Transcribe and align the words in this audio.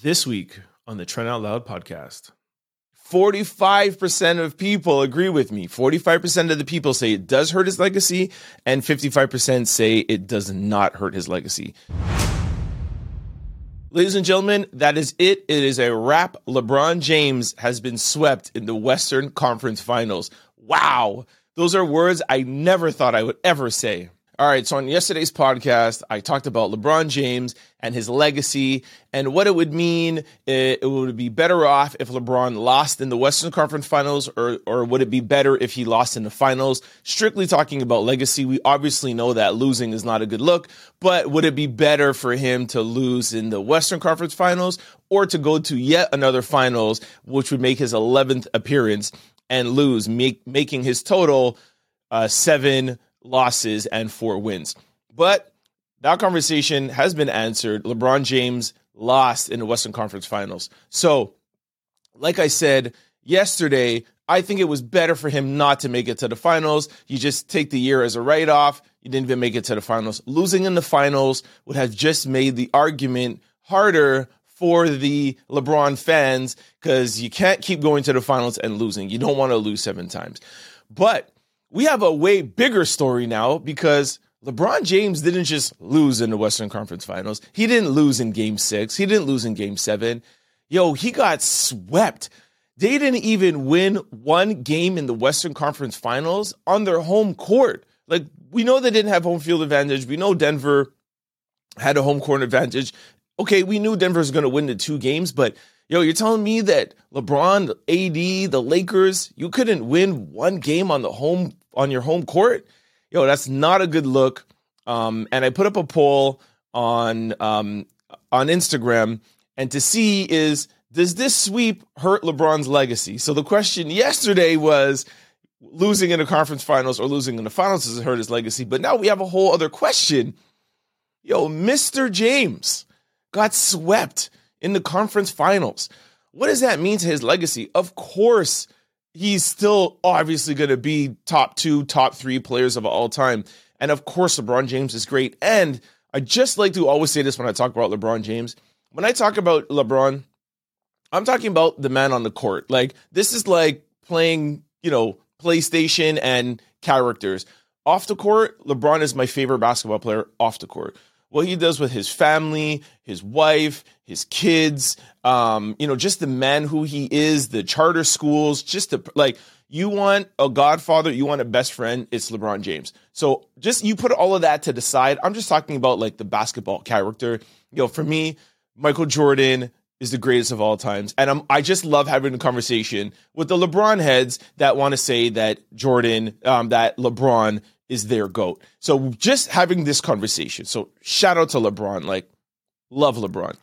This 0.00 0.24
week 0.24 0.60
on 0.86 0.96
the 0.96 1.04
Trent 1.04 1.28
Out 1.28 1.42
Loud 1.42 1.66
podcast, 1.66 2.30
45% 3.10 4.38
of 4.38 4.56
people 4.56 5.02
agree 5.02 5.28
with 5.28 5.50
me. 5.50 5.66
45% 5.66 6.52
of 6.52 6.58
the 6.58 6.64
people 6.64 6.94
say 6.94 7.10
it 7.10 7.26
does 7.26 7.50
hurt 7.50 7.66
his 7.66 7.80
legacy, 7.80 8.30
and 8.64 8.82
55% 8.82 9.66
say 9.66 9.98
it 9.98 10.28
does 10.28 10.52
not 10.52 10.94
hurt 10.94 11.14
his 11.14 11.26
legacy. 11.26 11.74
Ladies 13.90 14.14
and 14.14 14.24
gentlemen, 14.24 14.66
that 14.72 14.96
is 14.96 15.16
it. 15.18 15.44
It 15.48 15.64
is 15.64 15.80
a 15.80 15.92
wrap. 15.92 16.36
LeBron 16.46 17.00
James 17.00 17.56
has 17.58 17.80
been 17.80 17.98
swept 17.98 18.52
in 18.54 18.66
the 18.66 18.76
Western 18.76 19.32
Conference 19.32 19.80
Finals. 19.80 20.30
Wow. 20.56 21.26
Those 21.56 21.74
are 21.74 21.84
words 21.84 22.22
I 22.28 22.42
never 22.42 22.92
thought 22.92 23.16
I 23.16 23.24
would 23.24 23.38
ever 23.42 23.68
say. 23.68 24.10
All 24.40 24.46
right, 24.46 24.64
so 24.64 24.76
on 24.76 24.86
yesterday's 24.86 25.32
podcast, 25.32 26.04
I 26.08 26.20
talked 26.20 26.46
about 26.46 26.70
LeBron 26.70 27.08
James 27.08 27.56
and 27.80 27.92
his 27.92 28.08
legacy 28.08 28.84
and 29.12 29.34
what 29.34 29.48
it 29.48 29.54
would 29.56 29.74
mean. 29.74 30.22
It, 30.46 30.80
would 30.88 31.16
be 31.16 31.28
better 31.28 31.66
off 31.66 31.96
if 31.98 32.08
LeBron 32.08 32.56
lost 32.56 33.00
in 33.00 33.08
the 33.08 33.16
Western 33.16 33.50
Conference 33.50 33.88
Finals, 33.88 34.28
or 34.36 34.60
or 34.64 34.84
would 34.84 35.02
it 35.02 35.10
be 35.10 35.18
better 35.18 35.56
if 35.56 35.72
he 35.72 35.84
lost 35.84 36.16
in 36.16 36.22
the 36.22 36.30
finals? 36.30 36.82
Strictly 37.02 37.48
talking 37.48 37.82
about 37.82 38.04
legacy, 38.04 38.44
we 38.44 38.60
obviously 38.64 39.12
know 39.12 39.32
that 39.32 39.56
losing 39.56 39.92
is 39.92 40.04
not 40.04 40.22
a 40.22 40.26
good 40.26 40.40
look, 40.40 40.68
but 41.00 41.28
would 41.28 41.44
it 41.44 41.56
be 41.56 41.66
better 41.66 42.14
for 42.14 42.36
him 42.36 42.68
to 42.68 42.80
lose 42.80 43.34
in 43.34 43.50
the 43.50 43.60
Western 43.60 43.98
Conference 43.98 44.34
Finals 44.34 44.78
or 45.08 45.26
to 45.26 45.38
go 45.38 45.58
to 45.58 45.76
yet 45.76 46.10
another 46.12 46.42
finals, 46.42 47.00
which 47.24 47.50
would 47.50 47.60
make 47.60 47.80
his 47.80 47.92
11th 47.92 48.46
appearance 48.54 49.10
and 49.50 49.70
lose, 49.70 50.08
make, 50.08 50.46
making 50.46 50.84
his 50.84 51.02
total 51.02 51.58
uh, 52.12 52.28
seven 52.28 53.00
losses 53.22 53.86
and 53.86 54.10
four 54.10 54.38
wins. 54.38 54.74
But 55.14 55.52
that 56.00 56.20
conversation 56.20 56.88
has 56.88 57.14
been 57.14 57.28
answered. 57.28 57.84
LeBron 57.84 58.24
James 58.24 58.74
lost 58.94 59.50
in 59.50 59.60
the 59.60 59.66
Western 59.66 59.92
Conference 59.92 60.26
Finals. 60.26 60.70
So, 60.90 61.34
like 62.14 62.38
I 62.38 62.48
said 62.48 62.94
yesterday, 63.22 64.04
I 64.28 64.42
think 64.42 64.60
it 64.60 64.64
was 64.64 64.82
better 64.82 65.14
for 65.14 65.28
him 65.28 65.56
not 65.56 65.80
to 65.80 65.88
make 65.88 66.08
it 66.08 66.18
to 66.18 66.28
the 66.28 66.36
finals. 66.36 66.88
You 67.06 67.18
just 67.18 67.48
take 67.48 67.70
the 67.70 67.80
year 67.80 68.02
as 68.02 68.14
a 68.14 68.20
write 68.20 68.48
off. 68.48 68.82
You 69.02 69.10
didn't 69.10 69.26
even 69.26 69.40
make 69.40 69.54
it 69.54 69.64
to 69.64 69.74
the 69.74 69.80
finals. 69.80 70.20
Losing 70.26 70.64
in 70.64 70.74
the 70.74 70.82
finals 70.82 71.42
would 71.64 71.76
have 71.76 71.94
just 71.94 72.26
made 72.26 72.56
the 72.56 72.70
argument 72.74 73.42
harder 73.62 74.28
for 74.46 74.88
the 74.88 75.38
LeBron 75.48 75.96
fans 75.96 76.56
because 76.80 77.20
you 77.20 77.30
can't 77.30 77.62
keep 77.62 77.80
going 77.80 78.02
to 78.02 78.12
the 78.12 78.20
finals 78.20 78.58
and 78.58 78.76
losing. 78.76 79.08
You 79.08 79.18
don't 79.18 79.38
want 79.38 79.50
to 79.50 79.56
lose 79.56 79.80
seven 79.80 80.08
times. 80.08 80.40
But 80.90 81.30
we 81.70 81.84
have 81.84 82.02
a 82.02 82.12
way 82.12 82.42
bigger 82.42 82.84
story 82.84 83.26
now 83.26 83.58
because 83.58 84.18
LeBron 84.44 84.84
James 84.84 85.22
didn't 85.22 85.44
just 85.44 85.78
lose 85.80 86.20
in 86.20 86.30
the 86.30 86.36
Western 86.36 86.68
Conference 86.68 87.04
Finals. 87.04 87.40
He 87.52 87.66
didn't 87.66 87.90
lose 87.90 88.20
in 88.20 88.32
game 88.32 88.58
six. 88.58 88.96
He 88.96 89.06
didn't 89.06 89.26
lose 89.26 89.44
in 89.44 89.54
game 89.54 89.76
seven. 89.76 90.22
Yo, 90.68 90.92
he 90.92 91.10
got 91.10 91.42
swept. 91.42 92.30
They 92.76 92.98
didn't 92.98 93.24
even 93.24 93.66
win 93.66 93.96
one 94.10 94.62
game 94.62 94.96
in 94.96 95.06
the 95.06 95.14
Western 95.14 95.54
Conference 95.54 95.96
Finals 95.96 96.54
on 96.66 96.84
their 96.84 97.00
home 97.00 97.34
court. 97.34 97.84
Like, 98.06 98.24
we 98.50 98.64
know 98.64 98.78
they 98.78 98.90
didn't 98.90 99.12
have 99.12 99.24
home 99.24 99.40
field 99.40 99.62
advantage. 99.62 100.06
We 100.06 100.16
know 100.16 100.34
Denver 100.34 100.94
had 101.76 101.96
a 101.96 102.02
home 102.02 102.20
court 102.20 102.42
advantage. 102.42 102.92
Okay, 103.40 103.62
we 103.62 103.78
knew 103.78 103.96
Denver 103.96 104.20
was 104.20 104.30
going 104.30 104.44
to 104.44 104.48
win 104.48 104.66
the 104.66 104.74
two 104.74 104.98
games, 104.98 105.32
but 105.32 105.56
Yo, 105.90 106.02
you're 106.02 106.12
telling 106.12 106.44
me 106.44 106.60
that 106.60 106.92
LeBron, 107.14 107.70
AD, 107.70 108.50
the 108.50 108.60
Lakers, 108.62 109.32
you 109.36 109.48
couldn't 109.48 109.88
win 109.88 110.30
one 110.32 110.56
game 110.56 110.90
on 110.90 111.00
the 111.00 111.10
home 111.10 111.54
on 111.78 111.90
your 111.90 112.02
home 112.02 112.26
court? 112.26 112.66
Yo, 113.10 113.24
that's 113.24 113.48
not 113.48 113.80
a 113.80 113.86
good 113.86 114.04
look. 114.04 114.44
Um, 114.86 115.26
and 115.32 115.44
I 115.44 115.50
put 115.50 115.66
up 115.66 115.76
a 115.76 115.84
poll 115.84 116.42
on 116.74 117.34
um, 117.40 117.86
on 118.30 118.48
Instagram, 118.48 119.20
and 119.56 119.70
to 119.70 119.80
see 119.80 120.24
is 120.24 120.68
does 120.92 121.14
this 121.14 121.34
sweep 121.34 121.84
hurt 121.96 122.22
LeBron's 122.22 122.68
legacy? 122.68 123.18
So 123.18 123.32
the 123.32 123.44
question 123.44 123.90
yesterday 123.90 124.56
was 124.56 125.06
losing 125.60 126.10
in 126.10 126.18
the 126.18 126.26
conference 126.26 126.62
finals 126.62 127.00
or 127.00 127.06
losing 127.06 127.36
in 127.38 127.44
the 127.44 127.50
finals 127.50 127.84
does 127.84 127.98
it 127.98 128.04
hurt 128.04 128.18
his 128.18 128.30
legacy? 128.30 128.64
But 128.64 128.80
now 128.80 128.96
we 128.96 129.08
have 129.08 129.20
a 129.20 129.26
whole 129.26 129.52
other 129.52 129.68
question. 129.68 130.34
Yo, 131.22 131.48
Mr. 131.48 132.10
James 132.10 132.86
got 133.32 133.52
swept 133.54 134.30
in 134.60 134.72
the 134.72 134.80
conference 134.80 135.30
finals. 135.30 135.88
What 136.32 136.46
does 136.46 136.60
that 136.60 136.80
mean 136.80 136.98
to 136.98 137.06
his 137.06 137.22
legacy? 137.22 137.70
Of 137.74 137.94
course, 137.94 138.66
he's 139.18 139.44
still 139.44 139.98
obviously 140.04 140.54
going 140.54 140.70
to 140.70 140.76
be 140.76 141.16
top 141.26 141.56
two, 141.56 141.84
top 141.84 142.14
three 142.14 142.38
players 142.38 142.76
of 142.76 142.86
all 142.86 143.08
time. 143.08 143.44
And 143.80 143.90
of 143.90 144.04
course, 144.04 144.38
LeBron 144.38 144.68
James 144.68 144.94
is 144.94 145.06
great. 145.06 145.36
And 145.42 145.80
I 146.14 146.20
just 146.20 146.56
like 146.56 146.74
to 146.74 146.86
always 146.86 147.10
say 147.10 147.22
this 147.22 147.36
when 147.36 147.48
I 147.48 147.52
talk 147.52 147.72
about 147.72 147.90
LeBron 147.90 148.22
James. 148.22 148.54
When 148.92 149.04
I 149.04 149.10
talk 149.10 149.36
about 149.36 149.68
LeBron, 149.68 150.22
I'm 151.10 151.24
talking 151.24 151.48
about 151.48 151.82
the 151.82 151.88
man 151.88 152.12
on 152.12 152.22
the 152.22 152.30
court. 152.30 152.70
Like, 152.70 152.94
this 153.10 153.32
is 153.32 153.48
like 153.48 153.84
playing, 154.06 154.62
you 154.82 154.90
know, 154.90 155.18
PlayStation 155.42 156.18
and 156.22 156.62
characters. 156.80 157.44
Off 157.84 158.06
the 158.06 158.16
court, 158.16 158.64
LeBron 158.66 159.00
is 159.02 159.14
my 159.16 159.26
favorite 159.26 159.58
basketball 159.58 159.98
player 159.98 160.28
off 160.38 160.60
the 160.60 160.66
court 160.66 160.96
what 161.30 161.46
he 161.46 161.56
does 161.56 161.78
with 161.78 161.92
his 161.92 162.08
family, 162.08 162.82
his 163.02 163.22
wife, 163.22 163.84
his 164.04 164.24
kids, 164.24 164.96
um, 165.24 165.76
you 165.78 165.86
know, 165.86 165.96
just 165.96 166.20
the 166.20 166.26
man 166.26 166.64
who 166.64 166.84
he 166.84 167.08
is, 167.10 167.48
the 167.48 167.62
charter 167.62 168.04
schools, 168.04 168.62
just 168.62 168.94
like 169.14 169.38
you 169.68 169.90
want 169.90 170.28
a 170.38 170.48
godfather, 170.48 171.12
you 171.12 171.26
want 171.26 171.40
a 171.40 171.44
best 171.44 171.74
friend, 171.74 172.06
it's 172.10 172.30
LeBron 172.30 172.62
James. 172.62 172.92
So 173.12 173.46
just 173.58 173.84
you 173.84 173.96
put 173.96 174.12
all 174.12 174.34
of 174.34 174.42
that 174.42 174.62
to 174.64 174.72
the 174.72 174.80
side. 174.80 175.18
I'm 175.22 175.34
just 175.34 175.48
talking 175.48 175.76
about 175.76 175.98
like 175.98 176.16
the 176.16 176.24
basketball 176.24 176.80
character. 176.80 177.40
You 177.70 177.78
know, 177.78 177.88
for 177.88 178.02
me, 178.02 178.36
Michael 178.74 179.06
Jordan 179.06 179.70
is 180.00 180.10
the 180.10 180.18
greatest 180.18 180.52
of 180.52 180.60
all 180.60 180.76
times. 180.76 181.14
And 181.18 181.28
I'm, 181.28 181.42
I 181.50 181.60
just 181.60 181.84
love 181.84 182.06
having 182.06 182.32
a 182.32 182.38
conversation 182.38 183.12
with 183.34 183.48
the 183.48 183.56
LeBron 183.56 184.00
heads 184.00 184.38
that 184.56 184.76
want 184.76 184.92
to 184.92 184.96
say 184.96 185.30
that 185.30 185.58
Jordan, 185.74 186.38
um, 186.44 186.70
that 186.70 186.96
LeBron 186.96 187.60
is 187.88 188.08
their 188.08 188.28
GOAT. 188.28 188.62
So 188.80 189.10
just 189.10 189.48
having 189.48 189.84
this 189.84 190.00
conversation. 190.00 190.64
So 190.64 190.90
shout 191.02 191.38
out 191.38 191.50
to 191.50 191.58
LeBron. 191.58 192.04
Like, 192.04 192.30
love 192.90 193.16
LeBron. 193.16 193.56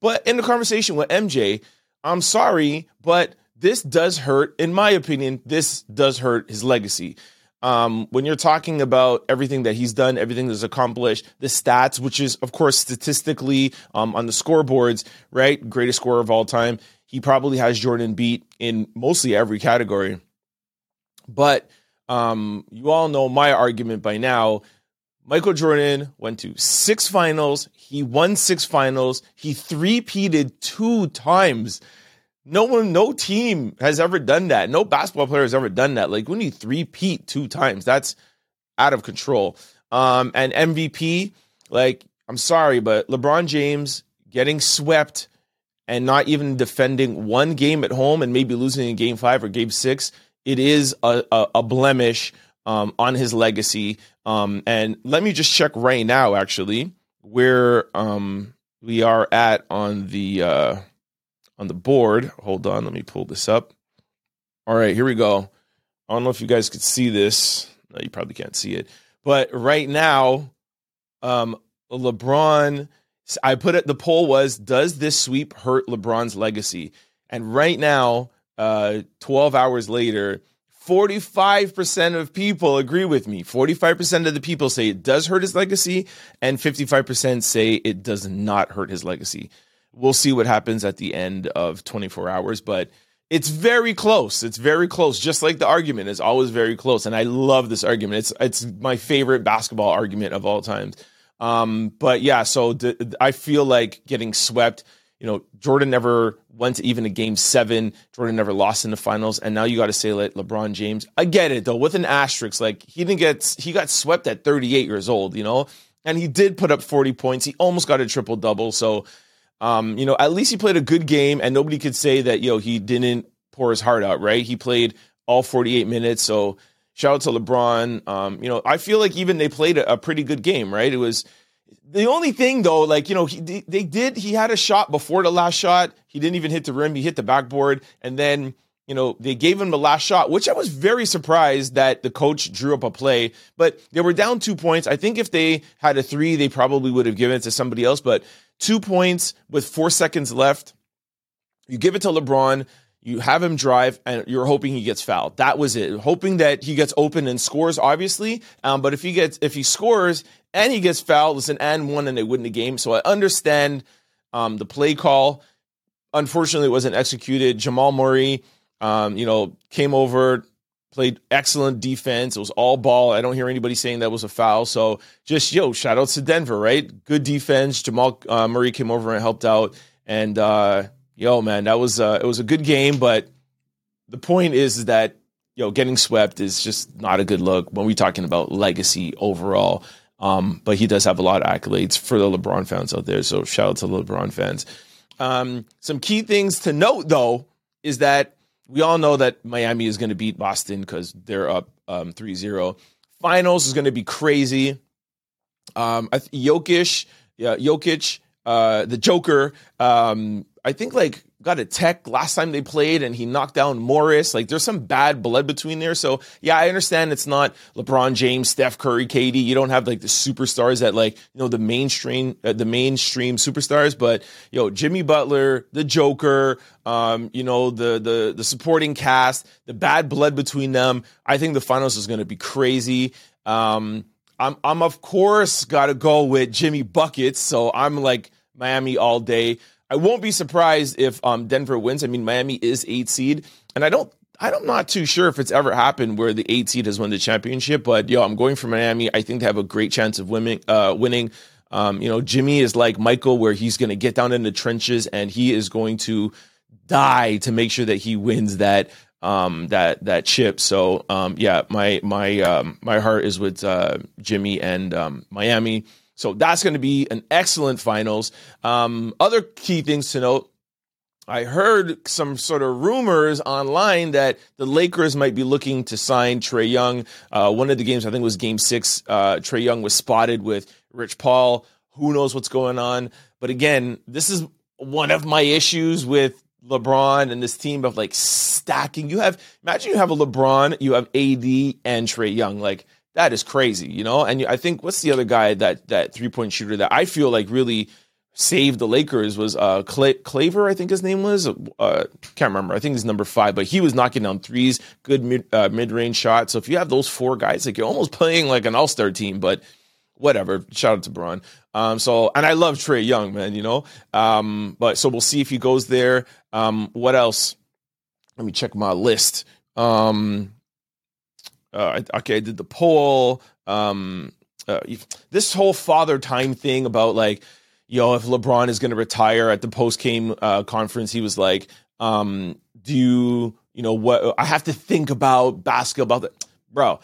But 0.00 0.26
in 0.26 0.36
the 0.36 0.42
conversation 0.42 0.96
with 0.96 1.08
MJ, 1.08 1.62
I'm 2.02 2.22
sorry, 2.22 2.88
but 3.02 3.34
this 3.56 3.82
does 3.82 4.18
hurt, 4.18 4.54
in 4.58 4.72
my 4.72 4.90
opinion, 4.90 5.42
this 5.44 5.82
does 5.82 6.18
hurt 6.18 6.48
his 6.48 6.64
legacy. 6.64 7.16
Um, 7.62 8.06
when 8.10 8.24
you're 8.24 8.36
talking 8.36 8.80
about 8.80 9.26
everything 9.28 9.64
that 9.64 9.74
he's 9.74 9.92
done, 9.92 10.16
everything 10.16 10.48
that's 10.48 10.62
accomplished, 10.62 11.26
the 11.40 11.46
stats, 11.46 12.00
which 12.00 12.18
is, 12.18 12.36
of 12.36 12.52
course, 12.52 12.78
statistically 12.78 13.74
um, 13.94 14.16
on 14.16 14.24
the 14.24 14.32
scoreboards, 14.32 15.04
right? 15.30 15.68
Greatest 15.68 15.96
scorer 15.96 16.20
of 16.20 16.30
all 16.30 16.46
time. 16.46 16.78
He 17.04 17.20
probably 17.20 17.58
has 17.58 17.78
Jordan 17.78 18.14
beat 18.14 18.44
in 18.58 18.88
mostly 18.94 19.36
every 19.36 19.58
category. 19.58 20.20
But 21.28 21.68
um, 22.10 22.64
you 22.72 22.90
all 22.90 23.08
know 23.08 23.28
my 23.28 23.52
argument 23.52 24.02
by 24.02 24.18
now. 24.18 24.62
Michael 25.24 25.52
Jordan 25.52 26.12
went 26.18 26.40
to 26.40 26.52
six 26.56 27.06
finals. 27.06 27.68
He 27.72 28.02
won 28.02 28.34
six 28.34 28.64
finals. 28.64 29.22
He 29.36 29.54
three-peated 29.54 30.58
two 30.58 31.06
times. 31.08 31.80
No 32.44 32.64
one, 32.64 32.92
no 32.92 33.12
team 33.12 33.76
has 33.78 34.00
ever 34.00 34.18
done 34.18 34.48
that. 34.48 34.68
No 34.68 34.84
basketball 34.84 35.28
player 35.28 35.42
has 35.42 35.54
ever 35.54 35.68
done 35.68 35.94
that. 35.94 36.10
Like 36.10 36.28
when 36.28 36.40
you 36.40 36.50
three-peat 36.50 37.28
two 37.28 37.46
times, 37.46 37.84
that's 37.84 38.16
out 38.76 38.92
of 38.92 39.04
control. 39.04 39.56
Um, 39.92 40.32
and 40.34 40.52
MVP, 40.52 41.32
like, 41.68 42.04
I'm 42.28 42.36
sorry, 42.38 42.80
but 42.80 43.06
LeBron 43.06 43.46
James 43.46 44.02
getting 44.28 44.60
swept 44.60 45.28
and 45.86 46.06
not 46.06 46.26
even 46.26 46.56
defending 46.56 47.26
one 47.26 47.54
game 47.54 47.84
at 47.84 47.92
home 47.92 48.22
and 48.22 48.32
maybe 48.32 48.56
losing 48.56 48.88
in 48.88 48.96
game 48.96 49.16
five 49.16 49.44
or 49.44 49.48
game 49.48 49.70
six 49.70 50.10
it 50.44 50.58
is 50.58 50.94
a, 51.02 51.24
a, 51.30 51.46
a 51.56 51.62
blemish 51.62 52.32
um, 52.66 52.94
on 52.98 53.14
his 53.14 53.32
legacy. 53.34 53.98
Um, 54.26 54.62
and 54.66 54.96
let 55.04 55.22
me 55.22 55.32
just 55.32 55.52
check 55.52 55.72
right 55.74 56.04
now, 56.04 56.34
actually, 56.34 56.92
where 57.22 57.86
um, 57.96 58.54
we 58.82 59.02
are 59.02 59.28
at 59.32 59.64
on 59.70 60.08
the 60.08 60.42
uh, 60.42 60.76
on 61.58 61.68
the 61.68 61.74
board. 61.74 62.32
Hold 62.40 62.66
on, 62.66 62.84
let 62.84 62.92
me 62.92 63.02
pull 63.02 63.24
this 63.24 63.48
up. 63.48 63.72
All 64.66 64.76
right, 64.76 64.94
here 64.94 65.04
we 65.04 65.14
go. 65.14 65.50
I 66.08 66.12
don't 66.12 66.24
know 66.24 66.30
if 66.30 66.40
you 66.40 66.46
guys 66.46 66.70
could 66.70 66.82
see 66.82 67.08
this. 67.08 67.68
No, 67.90 68.00
you 68.02 68.10
probably 68.10 68.34
can't 68.34 68.56
see 68.56 68.74
it. 68.74 68.88
But 69.24 69.50
right 69.52 69.88
now, 69.88 70.50
um, 71.22 71.56
LeBron, 71.90 72.88
I 73.42 73.54
put 73.54 73.74
it, 73.74 73.86
the 73.86 73.94
poll 73.94 74.26
was, 74.26 74.56
does 74.58 74.98
this 74.98 75.18
sweep 75.18 75.54
hurt 75.54 75.86
LeBron's 75.86 76.36
legacy? 76.36 76.92
And 77.28 77.54
right 77.54 77.78
now, 77.78 78.30
uh, 78.60 79.02
12 79.20 79.54
hours 79.54 79.88
later, 79.88 80.42
45% 80.86 82.14
of 82.14 82.34
people 82.34 82.76
agree 82.76 83.06
with 83.06 83.26
me. 83.26 83.42
45% 83.42 84.26
of 84.26 84.34
the 84.34 84.40
people 84.42 84.68
say 84.68 84.88
it 84.88 85.02
does 85.02 85.26
hurt 85.26 85.40
his 85.40 85.54
legacy, 85.54 86.06
and 86.42 86.58
55% 86.58 87.42
say 87.42 87.74
it 87.74 88.02
does 88.02 88.28
not 88.28 88.72
hurt 88.72 88.90
his 88.90 89.02
legacy. 89.02 89.50
We'll 89.94 90.12
see 90.12 90.32
what 90.32 90.46
happens 90.46 90.84
at 90.84 90.98
the 90.98 91.14
end 91.14 91.46
of 91.46 91.84
24 91.84 92.28
hours, 92.28 92.60
but 92.60 92.90
it's 93.30 93.48
very 93.48 93.94
close. 93.94 94.42
It's 94.42 94.58
very 94.58 94.88
close. 94.88 95.18
Just 95.18 95.42
like 95.42 95.58
the 95.58 95.66
argument 95.66 96.10
is 96.10 96.20
always 96.20 96.50
very 96.50 96.76
close, 96.76 97.06
and 97.06 97.16
I 97.16 97.22
love 97.22 97.70
this 97.70 97.82
argument. 97.82 98.18
It's 98.18 98.32
it's 98.40 98.66
my 98.78 98.96
favorite 98.96 99.42
basketball 99.42 99.88
argument 99.88 100.34
of 100.34 100.44
all 100.44 100.60
times. 100.60 100.96
Um, 101.38 101.92
but 101.98 102.20
yeah, 102.20 102.42
so 102.42 102.76
I 103.20 103.32
feel 103.32 103.64
like 103.64 104.02
getting 104.06 104.34
swept 104.34 104.84
you 105.20 105.26
know, 105.26 105.44
Jordan 105.58 105.90
never 105.90 106.38
went 106.56 106.76
to 106.76 106.84
even 106.84 107.04
a 107.04 107.10
game 107.10 107.36
seven. 107.36 107.92
Jordan 108.14 108.36
never 108.36 108.54
lost 108.54 108.86
in 108.86 108.90
the 108.90 108.96
finals. 108.96 109.38
And 109.38 109.54
now 109.54 109.64
you 109.64 109.76
got 109.76 109.86
to 109.86 109.92
say 109.92 110.14
like 110.14 110.32
LeBron 110.32 110.72
James. 110.72 111.06
I 111.16 111.26
get 111.26 111.52
it 111.52 111.66
though, 111.66 111.76
with 111.76 111.94
an 111.94 112.06
asterisk. 112.06 112.60
Like 112.60 112.82
he 112.88 113.04
didn't 113.04 113.20
get, 113.20 113.54
he 113.58 113.72
got 113.72 113.90
swept 113.90 114.26
at 114.26 114.44
38 114.44 114.86
years 114.86 115.10
old, 115.10 115.36
you 115.36 115.44
know, 115.44 115.66
and 116.06 116.16
he 116.16 116.26
did 116.26 116.56
put 116.56 116.70
up 116.70 116.82
40 116.82 117.12
points. 117.12 117.44
He 117.44 117.54
almost 117.58 117.86
got 117.86 118.00
a 118.00 118.06
triple 118.06 118.36
double. 118.36 118.72
So, 118.72 119.04
um, 119.60 119.98
you 119.98 120.06
know, 120.06 120.16
at 120.18 120.32
least 120.32 120.50
he 120.50 120.56
played 120.56 120.78
a 120.78 120.80
good 120.80 121.06
game 121.06 121.40
and 121.42 121.52
nobody 121.52 121.78
could 121.78 121.94
say 121.94 122.22
that, 122.22 122.40
you 122.40 122.50
know, 122.50 122.58
he 122.58 122.78
didn't 122.78 123.26
pour 123.52 123.68
his 123.68 123.82
heart 123.82 124.02
out, 124.02 124.22
right? 124.22 124.42
He 124.42 124.56
played 124.56 124.94
all 125.26 125.42
48 125.42 125.86
minutes. 125.86 126.22
So 126.22 126.56
shout 126.94 127.16
out 127.16 127.20
to 127.22 127.30
LeBron. 127.30 128.08
Um, 128.08 128.42
you 128.42 128.48
know, 128.48 128.62
I 128.64 128.78
feel 128.78 128.98
like 128.98 129.14
even 129.16 129.36
they 129.36 129.50
played 129.50 129.76
a, 129.76 129.92
a 129.92 129.96
pretty 129.98 130.24
good 130.24 130.42
game, 130.42 130.72
right? 130.72 130.90
It 130.90 130.96
was, 130.96 131.26
the 131.90 132.06
only 132.06 132.32
thing 132.32 132.62
though, 132.62 132.82
like 132.82 133.08
you 133.08 133.14
know, 133.14 133.26
he, 133.26 133.40
they 133.66 133.82
did. 133.82 134.16
He 134.16 134.32
had 134.32 134.50
a 134.50 134.56
shot 134.56 134.90
before 134.90 135.22
the 135.22 135.32
last 135.32 135.54
shot. 135.54 135.92
He 136.06 136.18
didn't 136.20 136.36
even 136.36 136.50
hit 136.50 136.64
the 136.64 136.72
rim. 136.72 136.94
He 136.94 137.02
hit 137.02 137.16
the 137.16 137.22
backboard, 137.22 137.82
and 138.02 138.18
then 138.18 138.54
you 138.86 138.94
know 138.94 139.16
they 139.20 139.34
gave 139.34 139.60
him 139.60 139.70
the 139.70 139.78
last 139.78 140.02
shot, 140.02 140.30
which 140.30 140.48
I 140.48 140.52
was 140.52 140.68
very 140.68 141.06
surprised 141.06 141.74
that 141.74 142.02
the 142.02 142.10
coach 142.10 142.52
drew 142.52 142.74
up 142.74 142.84
a 142.84 142.90
play. 142.90 143.32
But 143.56 143.80
they 143.92 144.00
were 144.00 144.12
down 144.12 144.38
two 144.38 144.56
points. 144.56 144.86
I 144.86 144.96
think 144.96 145.18
if 145.18 145.30
they 145.30 145.62
had 145.78 145.96
a 145.96 146.02
three, 146.02 146.36
they 146.36 146.48
probably 146.48 146.90
would 146.90 147.06
have 147.06 147.16
given 147.16 147.36
it 147.36 147.42
to 147.42 147.50
somebody 147.50 147.84
else. 147.84 148.00
But 148.00 148.22
two 148.58 148.80
points 148.80 149.34
with 149.48 149.66
four 149.66 149.90
seconds 149.90 150.32
left, 150.32 150.74
you 151.66 151.78
give 151.78 151.94
it 151.94 152.02
to 152.02 152.08
LeBron. 152.08 152.66
You 153.02 153.20
have 153.20 153.42
him 153.42 153.56
drive, 153.56 153.98
and 154.04 154.24
you're 154.26 154.44
hoping 154.44 154.74
he 154.74 154.82
gets 154.82 155.00
fouled. 155.00 155.38
That 155.38 155.56
was 155.56 155.74
it. 155.74 155.98
Hoping 156.00 156.36
that 156.36 156.62
he 156.62 156.74
gets 156.74 156.92
open 156.98 157.26
and 157.26 157.40
scores, 157.40 157.78
obviously. 157.78 158.42
Um, 158.62 158.82
but 158.82 158.92
if 158.92 159.00
he 159.00 159.12
gets, 159.12 159.38
if 159.40 159.54
he 159.54 159.62
scores 159.62 160.22
and 160.52 160.70
he 160.70 160.80
gets 160.80 161.00
fouled, 161.00 161.38
it's 161.38 161.48
an 161.48 161.56
and 161.60 161.90
one, 161.90 162.08
and 162.08 162.18
they 162.18 162.22
win 162.22 162.42
the 162.42 162.50
game. 162.50 162.76
So 162.76 162.92
I 162.92 163.00
understand 163.06 163.84
um, 164.34 164.58
the 164.58 164.66
play 164.66 164.94
call. 164.94 165.42
Unfortunately, 166.12 166.66
it 166.68 166.72
wasn't 166.72 166.94
executed. 166.94 167.56
Jamal 167.56 167.92
Murray, 167.92 168.44
um, 168.82 169.16
you 169.16 169.24
know, 169.24 169.56
came 169.70 169.94
over, 169.94 170.44
played 170.92 171.20
excellent 171.30 171.80
defense. 171.80 172.36
It 172.36 172.40
was 172.40 172.50
all 172.50 172.76
ball. 172.76 173.12
I 173.12 173.22
don't 173.22 173.34
hear 173.34 173.48
anybody 173.48 173.76
saying 173.76 174.00
that 174.00 174.10
was 174.10 174.24
a 174.24 174.28
foul. 174.28 174.66
So 174.66 175.00
just 175.24 175.54
yo, 175.54 175.72
shout 175.72 175.96
out 175.96 176.08
to 176.08 176.20
Denver, 176.20 176.58
right? 176.58 177.04
Good 177.06 177.22
defense. 177.22 177.82
Jamal 177.82 178.20
uh, 178.28 178.46
Murray 178.46 178.72
came 178.72 178.90
over 178.90 179.14
and 179.14 179.22
helped 179.22 179.46
out, 179.46 179.74
and. 180.04 180.36
Uh, 180.36 180.88
yo, 181.20 181.42
man, 181.42 181.64
that 181.64 181.78
was 181.78 182.00
uh, 182.00 182.18
it 182.20 182.26
was 182.26 182.40
a 182.40 182.44
good 182.44 182.64
game, 182.64 182.96
but 182.96 183.28
the 184.08 184.16
point 184.16 184.54
is 184.54 184.86
that 184.86 185.16
yo, 185.54 185.70
getting 185.70 185.98
swept 185.98 186.40
is 186.40 186.64
just 186.64 187.00
not 187.00 187.20
a 187.20 187.24
good 187.24 187.40
look 187.40 187.68
when 187.70 187.84
we're 187.86 187.94
talking 187.94 188.24
about 188.24 188.50
legacy 188.50 189.14
overall. 189.18 189.84
Um, 190.18 190.60
but 190.64 190.76
he 190.76 190.86
does 190.86 191.04
have 191.04 191.18
a 191.18 191.22
lot 191.22 191.42
of 191.42 191.48
accolades 191.48 191.98
for 191.98 192.18
the 192.18 192.30
LeBron 192.30 192.66
fans 192.66 192.92
out 192.92 193.06
there. 193.06 193.22
So 193.22 193.44
shout 193.44 193.68
out 193.68 193.76
to 193.78 193.86
the 193.86 194.02
LeBron 194.02 194.32
fans. 194.32 194.66
Um, 195.18 195.66
some 195.80 196.00
key 196.00 196.22
things 196.22 196.60
to 196.60 196.72
note 196.72 197.08
though 197.08 197.46
is 197.82 197.98
that 197.98 198.36
we 198.66 198.80
all 198.80 198.98
know 198.98 199.16
that 199.16 199.44
Miami 199.44 199.86
is 199.86 199.98
going 199.98 200.10
to 200.10 200.14
beat 200.14 200.38
Boston 200.38 200.80
because 200.80 201.12
they're 201.12 201.50
up 201.50 201.68
um, 201.88 202.12
3-0. 202.12 202.78
Finals 203.20 203.66
is 203.66 203.74
going 203.74 203.84
to 203.84 203.92
be 203.92 204.04
crazy. 204.04 204.78
Um, 205.76 206.08
Jokic, 206.08 207.06
yeah, 207.36 207.56
Jokic, 207.56 208.20
uh, 208.46 208.86
the 208.86 208.96
Joker, 208.96 209.52
um, 209.78 210.46
I 210.64 210.72
think 210.72 210.92
like 210.92 211.24
got 211.42 211.58
a 211.58 211.64
tech 211.64 212.06
last 212.06 212.34
time 212.34 212.52
they 212.52 212.60
played 212.60 213.02
and 213.02 213.14
he 213.14 213.24
knocked 213.24 213.54
down 213.54 213.78
Morris. 213.78 214.34
Like 214.34 214.48
there's 214.48 214.62
some 214.62 214.80
bad 214.80 215.22
blood 215.22 215.46
between 215.46 215.78
there. 215.78 215.94
So 215.94 216.20
yeah, 216.42 216.58
I 216.58 216.68
understand 216.68 217.12
it's 217.12 217.26
not 217.26 217.54
LeBron 217.76 218.14
James, 218.14 218.50
Steph 218.50 218.76
Curry, 218.76 219.06
KD. 219.06 219.42
You 219.42 219.54
don't 219.54 219.70
have 219.70 219.86
like 219.86 220.00
the 220.00 220.06
superstars 220.06 220.80
that 220.80 220.94
like, 220.94 221.16
you 221.16 221.38
know, 221.38 221.48
the 221.48 221.58
mainstream, 221.58 222.36
uh, 222.44 222.52
the 222.52 222.66
mainstream 222.66 223.36
superstars, 223.36 223.96
but 223.96 224.22
yo, 224.50 224.68
Jimmy 224.68 225.02
Butler, 225.02 225.66
the 225.72 225.84
Joker, 225.84 226.58
um, 226.84 227.30
you 227.32 227.42
know, 227.42 227.70
the, 227.70 227.98
the, 227.98 228.34
the 228.36 228.44
supporting 228.44 228.94
cast, 228.94 229.48
the 229.64 229.74
bad 229.74 230.08
blood 230.10 230.36
between 230.36 230.72
them. 230.72 231.04
I 231.24 231.38
think 231.38 231.54
the 231.54 231.60
finals 231.62 231.96
is 231.96 232.06
going 232.06 232.20
to 232.20 232.26
be 232.26 232.36
crazy. 232.36 233.14
Um, 233.46 234.04
I'm, 234.38 234.56
I'm 234.62 234.82
of 234.82 235.00
course 235.00 235.64
got 235.64 235.86
to 235.86 235.94
go 235.94 236.24
with 236.24 236.52
Jimmy 236.52 236.82
buckets. 236.82 237.40
So 237.40 237.70
I'm 237.72 238.02
like 238.02 238.30
Miami 238.54 238.98
all 238.98 239.20
day. 239.20 239.58
I 239.90 239.96
won't 239.96 240.22
be 240.22 240.30
surprised 240.30 240.98
if 240.98 241.22
um, 241.24 241.48
Denver 241.48 241.78
wins. 241.78 242.04
I 242.04 242.06
mean, 242.06 242.24
Miami 242.24 242.54
is 242.54 242.84
eight 242.88 243.08
seed, 243.08 243.44
and 243.74 243.84
I 243.84 243.88
don't. 243.88 244.12
I'm 244.42 244.64
not 244.64 244.88
too 244.88 245.04
sure 245.04 245.28
if 245.28 245.38
it's 245.38 245.50
ever 245.50 245.74
happened 245.74 246.16
where 246.16 246.32
the 246.32 246.46
eight 246.48 246.70
seed 246.70 246.86
has 246.86 246.98
won 246.98 247.10
the 247.10 247.18
championship, 247.18 247.84
but 247.84 248.08
yo, 248.08 248.22
I'm 248.22 248.36
going 248.36 248.56
for 248.56 248.68
Miami. 248.68 249.14
I 249.14 249.20
think 249.20 249.40
they 249.40 249.46
have 249.46 249.58
a 249.58 249.62
great 249.62 249.92
chance 249.92 250.18
of 250.18 250.30
winning. 250.30 250.62
Uh, 250.66 250.94
winning. 250.96 251.30
Um, 251.70 252.00
you 252.00 252.08
know, 252.08 252.20
Jimmy 252.20 252.60
is 252.60 252.74
like 252.74 252.98
Michael, 252.98 253.38
where 253.38 253.52
he's 253.52 253.76
going 253.76 253.90
to 253.90 253.96
get 253.96 254.14
down 254.14 254.32
in 254.32 254.42
the 254.42 254.50
trenches 254.50 255.06
and 255.08 255.30
he 255.30 255.52
is 255.52 255.68
going 255.68 255.98
to 255.98 256.32
die 256.86 257.36
to 257.38 257.52
make 257.52 257.70
sure 257.70 257.84
that 257.84 257.96
he 257.96 258.16
wins 258.16 258.56
that 258.56 258.90
um, 259.22 259.68
that 259.68 260.04
that 260.04 260.24
chip. 260.24 260.60
So 260.60 261.04
um, 261.08 261.34
yeah, 261.38 261.62
my 261.68 262.00
my 262.02 262.40
um, 262.40 262.78
my 262.82 262.98
heart 263.00 263.24
is 263.24 263.38
with 263.38 263.62
uh, 263.62 263.98
Jimmy 264.20 264.60
and 264.60 264.94
um, 264.94 265.26
Miami. 265.30 265.84
So 266.20 266.34
that's 266.34 266.62
going 266.62 266.74
to 266.74 266.78
be 266.78 267.06
an 267.10 267.24
excellent 267.30 267.80
finals. 267.80 268.30
Um, 268.62 269.14
other 269.18 269.40
key 269.40 269.80
things 269.80 270.12
to 270.12 270.20
note. 270.20 270.52
I 271.26 271.44
heard 271.44 272.06
some 272.06 272.36
sort 272.36 272.60
of 272.60 272.82
rumors 272.82 273.40
online 273.40 274.10
that 274.10 274.38
the 274.58 274.66
Lakers 274.66 275.16
might 275.16 275.34
be 275.34 275.44
looking 275.44 275.84
to 275.84 275.96
sign 275.96 276.40
Trae 276.40 276.70
Young. 276.70 277.06
Uh, 277.32 277.50
one 277.50 277.70
of 277.70 277.78
the 277.78 277.84
games, 277.84 278.04
I 278.04 278.10
think, 278.10 278.22
was 278.22 278.36
Game 278.36 278.58
Six. 278.58 279.02
Uh, 279.06 279.36
Trae 279.36 279.62
Young 279.62 279.80
was 279.80 279.94
spotted 279.94 280.42
with 280.42 280.70
Rich 280.92 281.16
Paul. 281.16 281.64
Who 281.92 282.12
knows 282.12 282.34
what's 282.34 282.48
going 282.48 282.78
on? 282.78 283.12
But 283.40 283.48
again, 283.48 283.98
this 284.06 284.28
is 284.28 284.44
one 284.76 285.10
of 285.10 285.24
my 285.24 285.40
issues 285.40 286.04
with 286.04 286.42
LeBron 286.66 287.30
and 287.30 287.42
this 287.42 287.56
team 287.56 287.86
of 287.86 287.96
like 287.96 288.12
stacking. 288.12 289.08
You 289.08 289.20
have 289.20 289.40
imagine 289.62 289.92
you 289.92 289.96
have 289.96 290.10
a 290.10 290.16
LeBron, 290.16 290.76
you 290.80 290.92
have 290.92 291.06
AD 291.14 291.80
and 291.84 292.06
Trae 292.06 292.34
Young. 292.34 292.60
Like 292.60 292.84
that 293.14 293.32
is 293.32 293.42
crazy, 293.42 293.90
you 293.90 294.04
know. 294.04 294.24
And 294.24 294.44
I 294.46 294.56
think 294.56 294.82
what's 294.82 295.02
the 295.02 295.12
other 295.12 295.24
guy 295.24 295.54
that 295.54 295.88
that 295.88 296.14
three 296.14 296.28
point 296.28 296.52
shooter 296.52 296.76
that 296.78 296.92
I 296.92 297.04
feel 297.04 297.30
like 297.30 297.50
really 297.50 297.88
saved 298.32 298.78
the 298.78 298.86
Lakers 298.86 299.36
was 299.36 299.56
uh 299.56 299.82
Claver, 299.82 300.68
I 300.68 300.74
think 300.74 300.90
his 300.90 301.02
name 301.02 301.22
was. 301.22 301.48
Uh, 301.48 302.04
can't 302.36 302.50
remember. 302.50 302.74
I 302.74 302.78
think 302.78 302.94
he's 302.94 303.04
number 303.04 303.24
five, 303.24 303.54
but 303.54 303.66
he 303.66 303.80
was 303.80 303.94
knocking 303.94 304.22
down 304.22 304.38
threes, 304.38 304.80
good 305.02 305.24
mid 305.24 305.46
uh, 305.52 305.68
mid 305.70 305.92
range 305.92 306.16
shot. 306.16 306.50
So 306.50 306.58
if 306.58 306.68
you 306.68 306.78
have 306.78 306.88
those 306.88 307.08
four 307.08 307.36
guys, 307.36 307.66
like 307.66 307.78
you're 307.78 307.86
almost 307.86 308.12
playing 308.12 308.48
like 308.48 308.66
an 308.66 308.74
all 308.74 308.88
star 308.88 309.10
team. 309.10 309.40
But 309.40 309.62
whatever. 310.14 310.64
Shout 310.70 310.98
out 310.98 311.02
to 311.04 311.10
Bron. 311.10 311.42
Um, 311.74 311.98
so 311.98 312.30
and 312.34 312.46
I 312.46 312.52
love 312.52 312.76
Trae 312.76 313.04
Young, 313.04 313.34
man. 313.34 313.54
You 313.54 313.62
know. 313.62 313.84
Um, 314.12 314.76
but 314.78 314.98
so 314.98 315.08
we'll 315.08 315.20
see 315.20 315.40
if 315.40 315.50
he 315.50 315.58
goes 315.58 315.86
there. 315.86 316.26
Um, 316.52 316.90
what 316.92 317.14
else? 317.14 317.56
Let 318.36 318.44
me 318.44 318.52
check 318.52 318.74
my 318.74 318.92
list. 318.92 319.44
Um, 319.76 320.54
uh, 321.72 322.02
okay, 322.14 322.36
I 322.36 322.40
did 322.40 322.56
the 322.56 322.64
poll. 322.64 323.42
Um, 323.66 324.32
uh, 324.68 324.80
this 325.30 325.52
whole 325.52 325.72
father 325.72 326.18
time 326.18 326.54
thing 326.54 326.86
about 326.86 327.14
like, 327.14 327.42
yo, 327.86 328.14
if 328.14 328.22
LeBron 328.22 328.68
is 328.68 328.78
going 328.78 328.90
to 328.90 328.96
retire 328.96 329.50
at 329.50 329.62
the 329.62 329.68
post 329.68 330.00
game 330.00 330.34
uh, 330.40 330.62
conference, 330.62 331.12
he 331.12 331.20
was 331.20 331.38
like, 331.38 331.68
um, 331.98 332.58
do 332.82 332.94
you, 332.94 333.54
you 333.74 333.82
know, 333.82 333.94
what 333.94 334.34
I 334.38 334.44
have 334.44 334.64
to 334.64 334.72
think 334.72 335.10
about 335.10 335.64
basketball, 335.64 336.24
bro. 336.72 337.00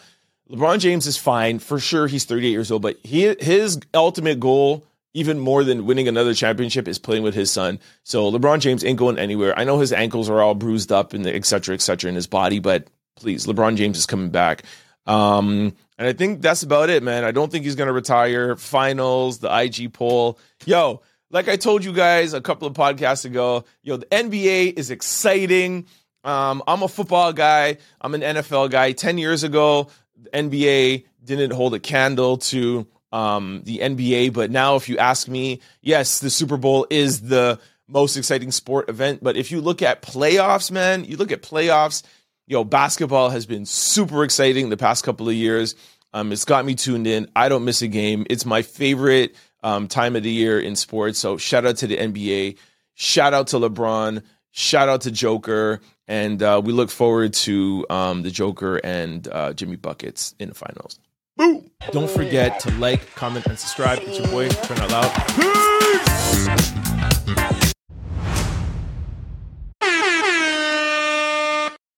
LeBron 0.49 0.79
James 0.79 1.07
is 1.07 1.17
fine 1.17 1.59
for 1.59 1.77
sure. 1.77 2.07
He's 2.07 2.23
38 2.23 2.49
years 2.49 2.71
old, 2.71 2.81
but 2.81 2.97
he 3.03 3.35
his 3.39 3.79
ultimate 3.93 4.39
goal, 4.39 4.85
even 5.13 5.39
more 5.39 5.63
than 5.65 5.85
winning 5.85 6.07
another 6.07 6.33
championship, 6.33 6.87
is 6.87 6.97
playing 6.97 7.23
with 7.23 7.35
his 7.35 7.51
son. 7.51 7.79
So 8.03 8.31
LeBron 8.31 8.59
James 8.59 8.85
ain't 8.85 8.97
going 8.97 9.19
anywhere. 9.19 9.57
I 9.59 9.65
know 9.65 9.79
his 9.79 9.91
ankles 9.91 10.29
are 10.29 10.41
all 10.41 10.55
bruised 10.55 10.91
up 10.91 11.13
and 11.13 11.27
et 11.27 11.45
cetera, 11.45 11.75
et 11.75 11.81
cetera 11.81 12.07
in 12.07 12.15
his 12.15 12.27
body, 12.27 12.59
but 12.59 12.87
please. 13.17 13.45
LeBron 13.45 13.75
James 13.75 13.97
is 13.97 14.05
coming 14.05 14.29
back. 14.29 14.63
Um, 15.05 15.73
and 15.97 16.07
I 16.07 16.13
think 16.13 16.41
that's 16.41 16.63
about 16.63 16.89
it, 16.89 17.01
man. 17.03 17.23
I 17.23 17.31
don't 17.31 17.51
think 17.51 17.65
he's 17.65 17.75
going 17.75 17.87
to 17.87 17.93
retire. 17.93 18.55
Finals, 18.55 19.39
the 19.39 19.55
IG 19.55 19.93
poll. 19.93 20.39
Yo, 20.65 21.01
like 21.29 21.47
I 21.47 21.55
told 21.55 21.83
you 21.83 21.93
guys 21.93 22.33
a 22.33 22.41
couple 22.41 22.67
of 22.67 22.73
podcasts 22.73 23.25
ago, 23.25 23.65
yo, 23.83 23.97
the 23.97 24.05
NBA 24.07 24.77
is 24.77 24.91
exciting. 24.91 25.87
Um, 26.23 26.61
I'm 26.67 26.83
a 26.83 26.87
football 26.87 27.33
guy. 27.33 27.77
I'm 28.01 28.13
an 28.13 28.21
NFL 28.21 28.69
guy. 28.69 28.91
10 28.91 29.17
years 29.17 29.43
ago, 29.43 29.87
the 30.21 30.29
NBA 30.29 31.05
didn't 31.23 31.51
hold 31.51 31.73
a 31.73 31.79
candle 31.79 32.37
to 32.37 32.87
um, 33.11 33.61
the 33.63 33.79
NBA. 33.79 34.33
But 34.33 34.51
now, 34.51 34.75
if 34.75 34.89
you 34.89 34.97
ask 34.97 35.27
me, 35.27 35.61
yes, 35.81 36.19
the 36.19 36.29
Super 36.29 36.57
Bowl 36.57 36.85
is 36.89 37.21
the 37.21 37.59
most 37.87 38.17
exciting 38.17 38.51
sport 38.51 38.89
event. 38.89 39.23
But 39.23 39.37
if 39.37 39.51
you 39.51 39.61
look 39.61 39.81
at 39.81 40.01
playoffs, 40.01 40.71
man, 40.71 41.05
you 41.05 41.17
look 41.17 41.31
at 41.31 41.41
playoffs, 41.41 42.03
yo, 42.47 42.63
basketball 42.63 43.29
has 43.29 43.45
been 43.45 43.65
super 43.65 44.23
exciting 44.23 44.69
the 44.69 44.77
past 44.77 45.03
couple 45.03 45.29
of 45.29 45.35
years. 45.35 45.75
Um, 46.13 46.31
it's 46.31 46.45
got 46.45 46.65
me 46.65 46.73
tuned 46.73 47.05
in. 47.05 47.29
I 47.35 47.49
don't 47.49 47.65
miss 47.65 47.81
a 47.81 47.87
game. 47.87 48.25
It's 48.29 48.45
my 48.45 48.61
favorite 48.63 49.35
um, 49.61 49.87
time 49.87 50.15
of 50.15 50.23
the 50.23 50.31
year 50.31 50.59
in 50.59 50.75
sports. 50.75 51.19
So 51.19 51.37
shout 51.37 51.65
out 51.65 51.77
to 51.77 51.87
the 51.87 51.97
NBA. 51.97 52.57
Shout 52.95 53.33
out 53.33 53.47
to 53.47 53.57
LeBron. 53.57 54.23
Shout 54.51 54.89
out 54.89 55.01
to 55.01 55.11
Joker. 55.11 55.81
And 56.07 56.41
uh, 56.41 56.61
we 56.63 56.71
look 56.71 56.89
forward 56.89 57.33
to 57.33 57.85
um, 57.89 58.23
the 58.23 58.31
Joker 58.31 58.77
and 58.77 59.27
uh, 59.27 59.53
Jimmy 59.53 59.75
Buckets 59.75 60.33
in 60.39 60.49
the 60.49 60.55
finals. 60.55 60.99
Boom. 61.35 61.69
Don't 61.91 62.09
forget 62.09 62.61
to 62.61 62.71
like, 62.79 63.13
comment, 63.15 63.45
and 63.45 63.59
subscribe. 63.59 63.99
It's 64.01 64.17
your 64.17 64.27
boy, 64.29 64.49
Trent 64.49 64.81
Out 64.81 64.89
Loud. 64.89 65.13
Peace! 65.35 66.86